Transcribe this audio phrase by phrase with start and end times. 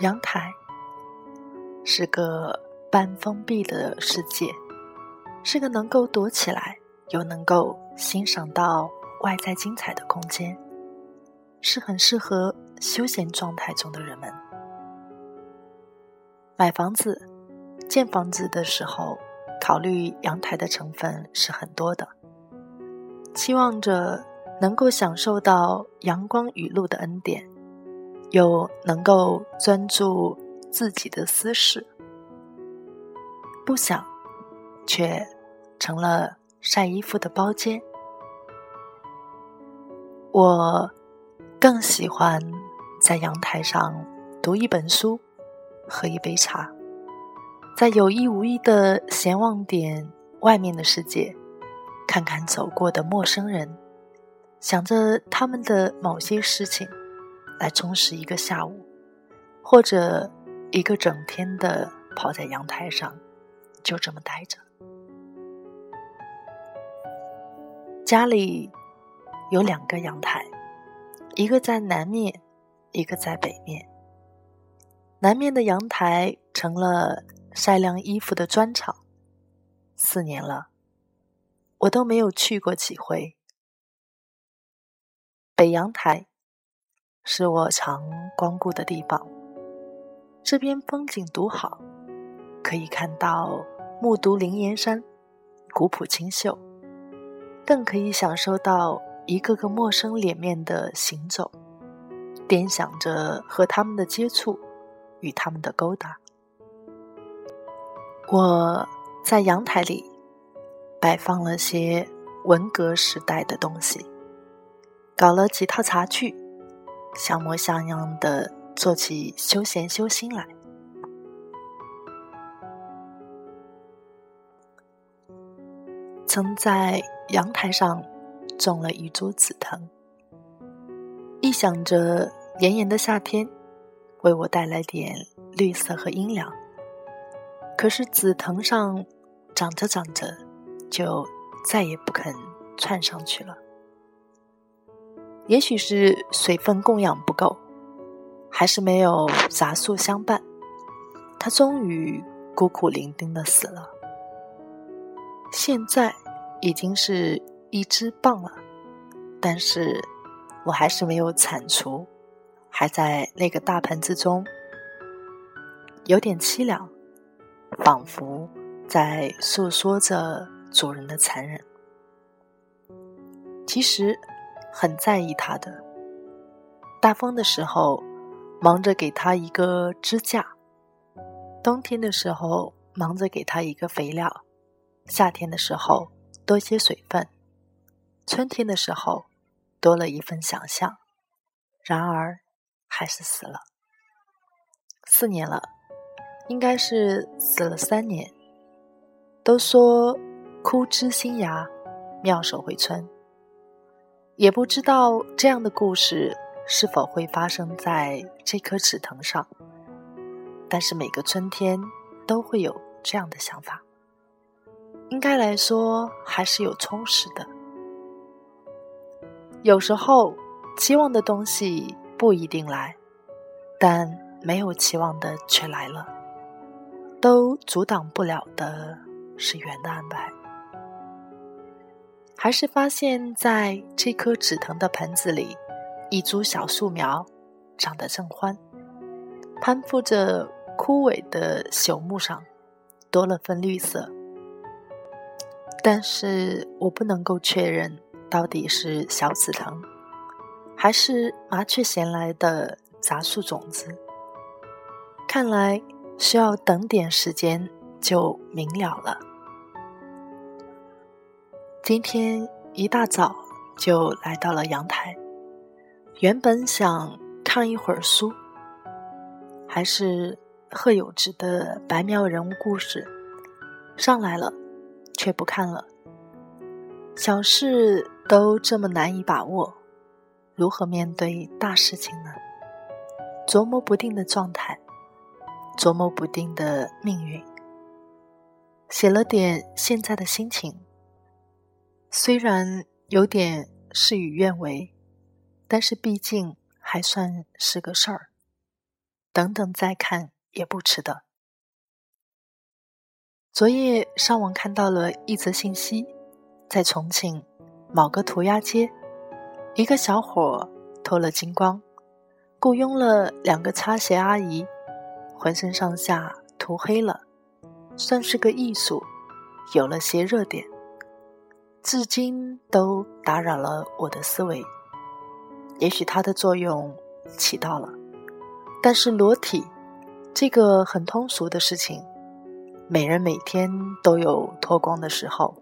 [0.00, 0.52] 阳台
[1.84, 2.60] 是个
[2.92, 4.52] 半封闭的世界，
[5.42, 6.76] 是个能够躲起来
[7.08, 8.90] 又能够欣赏到
[9.22, 10.58] 外在精彩的空间，
[11.62, 14.30] 是很适合休闲状态中的人们。
[16.56, 17.28] 买房子、
[17.88, 19.18] 建房子的时候，
[19.60, 22.08] 考虑阳台的成分是很多的，
[23.36, 24.20] 期望着
[24.60, 27.48] 能够享受到阳光雨露的恩典。
[28.32, 30.36] 又能够专注
[30.68, 31.86] 自己的私事，
[33.64, 34.04] 不想，
[34.84, 35.24] 却
[35.78, 37.80] 成了晒衣服的包间。
[40.32, 40.90] 我
[41.60, 42.40] 更喜欢
[43.00, 43.94] 在阳台上
[44.42, 45.20] 读一本书，
[45.88, 46.68] 喝一杯茶，
[47.76, 51.34] 在有意无意的闲望点外面的世界，
[52.06, 53.76] 看看走过的陌生人，
[54.60, 56.88] 想着他们的某些事情。
[57.58, 58.86] 来充实一个下午，
[59.62, 60.30] 或者
[60.72, 63.18] 一个整天的跑在阳台上，
[63.82, 64.58] 就这么待着。
[68.04, 68.70] 家里
[69.50, 70.44] 有两个阳台，
[71.34, 72.42] 一个在南面，
[72.92, 73.88] 一个在北面。
[75.20, 78.94] 南面的阳台成了晒晾衣服的专场，
[79.96, 80.68] 四年了，
[81.86, 83.36] 我都没有去过几回。
[85.54, 86.26] 北阳台。
[87.28, 89.26] 是我常光顾的地方。
[90.44, 91.80] 这边风景独好，
[92.62, 93.66] 可以看到
[94.00, 95.02] 木渎灵岩山，
[95.74, 96.56] 古朴清秀，
[97.66, 101.50] 更可以享受到一个个陌生脸面的行走，
[102.46, 104.56] 掂想着和他们的接触
[105.18, 106.16] 与他们的勾搭。
[108.28, 108.88] 我
[109.24, 110.04] 在阳台里
[111.00, 112.08] 摆放了些
[112.44, 114.04] 文革时代的东西，
[115.16, 116.34] 搞了几套茶具。
[117.18, 120.46] 像模像样的做起休闲修心来。
[126.26, 128.04] 曾在阳台上
[128.58, 129.88] 种了一株紫藤，
[131.40, 133.48] 臆想着炎炎的夏天
[134.20, 135.16] 为我带来点
[135.52, 136.52] 绿色和阴凉。
[137.78, 139.06] 可是紫藤上
[139.54, 140.36] 长着长着，
[140.90, 141.26] 就
[141.68, 142.34] 再也不肯
[142.76, 143.56] 窜上去了。
[145.46, 147.56] 也许是水分供养不够，
[148.50, 150.42] 还是没有杂树相伴，
[151.38, 152.22] 它终于
[152.54, 153.88] 孤苦伶仃的死了。
[155.52, 156.12] 现在
[156.60, 158.50] 已经是一只棒了，
[159.40, 160.02] 但是
[160.64, 162.04] 我还是没有铲除，
[162.68, 164.44] 还在那个大盆子中，
[166.06, 166.88] 有点凄凉，
[167.78, 168.48] 仿佛
[168.88, 171.62] 在诉说着主人的残忍。
[173.66, 174.18] 其实。
[174.78, 175.82] 很在意它的。
[177.00, 178.02] 大风的时候，
[178.60, 180.42] 忙着给它一个支架；
[181.64, 184.28] 冬天的时候，忙着给它一个肥料；
[185.06, 186.12] 夏天的时候，
[186.44, 187.24] 多些水分；
[188.26, 189.24] 春天的时候，
[189.80, 190.98] 多了一份想象。
[191.82, 192.40] 然而，
[192.86, 193.60] 还是死了。
[195.06, 195.62] 四年了，
[196.48, 198.30] 应该是死了三年。
[199.42, 200.18] 都说
[200.68, 201.64] 枯枝新芽，
[202.24, 203.08] 妙手回春。
[204.34, 209.46] 也不知道这样的故事是否会发生在这棵紫藤上，
[210.68, 211.80] 但是每个春天
[212.26, 213.80] 都会有这样的想法。
[215.10, 217.46] 应该来说还是有充实的。
[219.62, 220.34] 有时候
[220.76, 222.96] 期望的东西不一定来，
[223.78, 226.04] 但没有期望的却来了，
[227.20, 228.98] 都阻挡不了的
[229.36, 230.28] 是缘的安排。
[232.38, 235.56] 还是发现，在这棵紫藤的盆子里，
[236.10, 237.26] 一株小树苗
[237.78, 238.56] 长得正欢，
[239.60, 240.46] 攀附着
[240.76, 242.44] 枯萎的朽木上，
[243.10, 244.10] 多了份绿色。
[245.82, 247.98] 但是我不能够确认
[248.28, 249.80] 到底是小紫藤，
[250.76, 253.96] 还是麻雀衔来的杂树种子。
[255.26, 255.80] 看来
[256.18, 257.68] 需要等点时间
[258.00, 259.18] 就明了了。
[261.86, 263.32] 今天一大早
[263.78, 265.16] 就来到了阳台，
[266.18, 268.32] 原本想看一会儿书，
[269.68, 270.36] 还是
[270.68, 273.06] 贺有之的白描人物故事，
[273.96, 274.52] 上来了，
[275.16, 275.86] 却不看了。
[277.14, 279.72] 小事都这么难以把握，
[280.56, 282.32] 如何面对大事情呢？
[283.46, 284.76] 琢磨不定的状态，
[285.78, 287.40] 琢磨不定的命运。
[288.88, 290.76] 写了点现在的心情，
[292.18, 294.94] 虽然有点事与愿违，
[295.68, 298.30] 但是毕竟还算是个事儿。
[299.34, 301.24] 等等再看也不迟的。
[303.52, 306.06] 昨夜上网看到了一则信息。
[306.70, 307.44] 在重庆
[307.92, 308.90] 某个涂鸦街，
[309.74, 310.66] 一个小伙
[311.04, 311.82] 偷了金光，
[312.58, 314.66] 雇佣了两个擦鞋阿姨，
[315.34, 317.20] 浑身上下涂黑了，
[317.94, 319.04] 算是个艺术，
[319.74, 320.66] 有了些热点，
[321.86, 324.60] 至今都打扰了我的思维。
[325.78, 326.92] 也许它的作用
[327.38, 327.88] 起到了，
[328.82, 329.62] 但是裸体
[330.34, 332.04] 这个很通俗的事情，
[332.88, 333.70] 每人每天
[334.02, 335.54] 都有脱光的时候。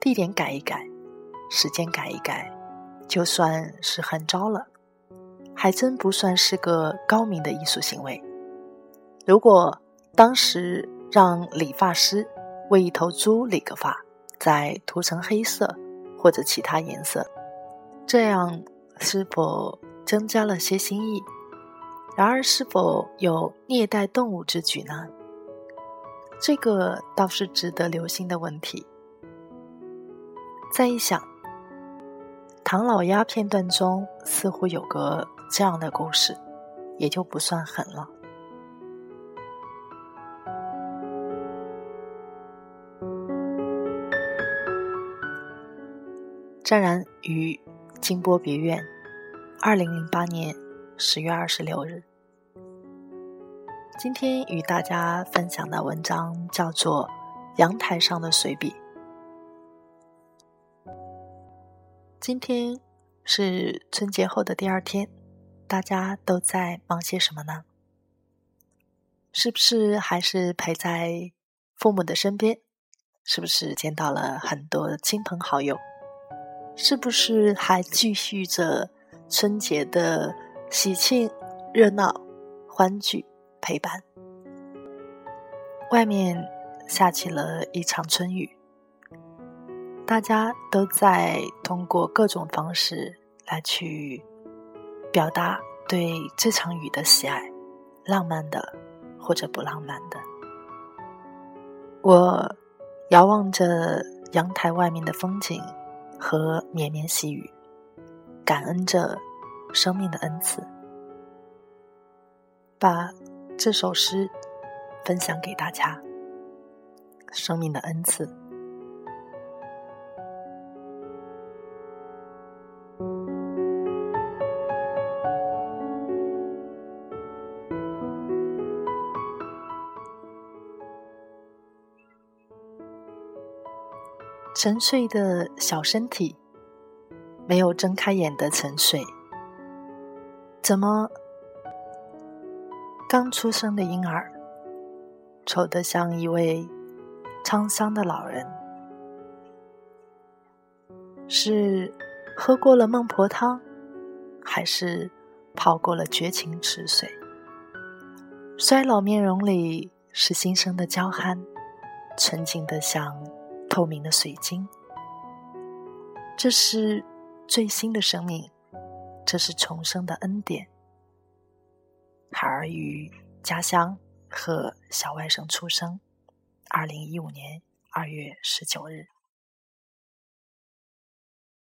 [0.00, 0.88] 地点改一改，
[1.50, 2.50] 时间改一改，
[3.06, 4.66] 就算是很招了，
[5.54, 8.24] 还真不算是个高明的艺术行为。
[9.26, 9.78] 如果
[10.14, 12.26] 当时让理发师
[12.70, 14.02] 为一头猪理个发，
[14.42, 15.72] 再涂成黑色
[16.18, 17.24] 或者其他颜色，
[18.04, 18.60] 这样
[18.98, 21.22] 是否增加了些新意？
[22.16, 25.06] 然而，是否有虐待动物之举呢？
[26.40, 28.84] 这个倒是值得留心的问题。
[30.72, 31.22] 再一想，
[32.64, 36.36] 唐老鸭片段中似乎有个这样的故事，
[36.98, 38.08] 也就不算狠了。
[46.64, 47.60] 湛然于
[48.00, 48.80] 金波别院，
[49.60, 50.54] 二零零八年
[50.96, 52.04] 十月二十六日。
[53.98, 57.08] 今天与大家分享的文章叫做
[57.56, 58.76] 《阳台上的随笔》。
[62.20, 62.78] 今天
[63.24, 65.08] 是春节后的第二天，
[65.66, 67.64] 大家都在忙些什么呢？
[69.32, 71.32] 是不是还是陪在
[71.74, 72.60] 父母的身边？
[73.24, 75.76] 是不是见到了很多亲朋好友？
[76.84, 78.90] 是不是还继续着
[79.28, 80.34] 春节的
[80.68, 81.30] 喜庆、
[81.72, 82.12] 热闹、
[82.68, 83.24] 欢聚、
[83.60, 84.02] 陪伴？
[85.92, 86.36] 外面
[86.88, 88.50] 下起了一场春雨。
[90.04, 94.20] 大家都在通过各种方式来去
[95.12, 97.40] 表达对这场雨的喜爱，
[98.04, 98.76] 浪漫的
[99.20, 100.18] 或者不浪漫的。
[102.02, 102.56] 我
[103.10, 104.02] 遥望着
[104.32, 105.62] 阳台外面的风景
[106.24, 107.50] 和绵绵细雨，
[108.44, 109.18] 感恩着
[109.74, 110.64] 生命的恩赐，
[112.78, 113.10] 把
[113.58, 114.30] 这首诗
[115.04, 116.00] 分享给大家。
[117.32, 118.41] 生命的恩赐。
[134.54, 136.36] 沉睡的小身体，
[137.46, 139.02] 没有睁开眼的沉睡，
[140.62, 141.10] 怎么
[143.08, 144.30] 刚出生的婴儿，
[145.46, 146.68] 丑得像一位
[147.44, 148.46] 沧桑的老人？
[151.26, 151.90] 是
[152.36, 153.58] 喝过了孟婆汤，
[154.44, 155.10] 还是
[155.56, 157.10] 泡过了绝情池水？
[158.58, 161.42] 衰老面容里是新生的娇憨，
[162.18, 163.16] 纯净的像。
[163.72, 164.68] 透明的水晶，
[166.36, 167.02] 这是
[167.48, 168.50] 最新的生命，
[169.24, 170.68] 这是重生的恩典。
[172.30, 173.10] 孩儿于
[173.42, 173.96] 家乡
[174.28, 175.98] 和小外甥出生，
[176.68, 179.06] 二零一五年二月十九日。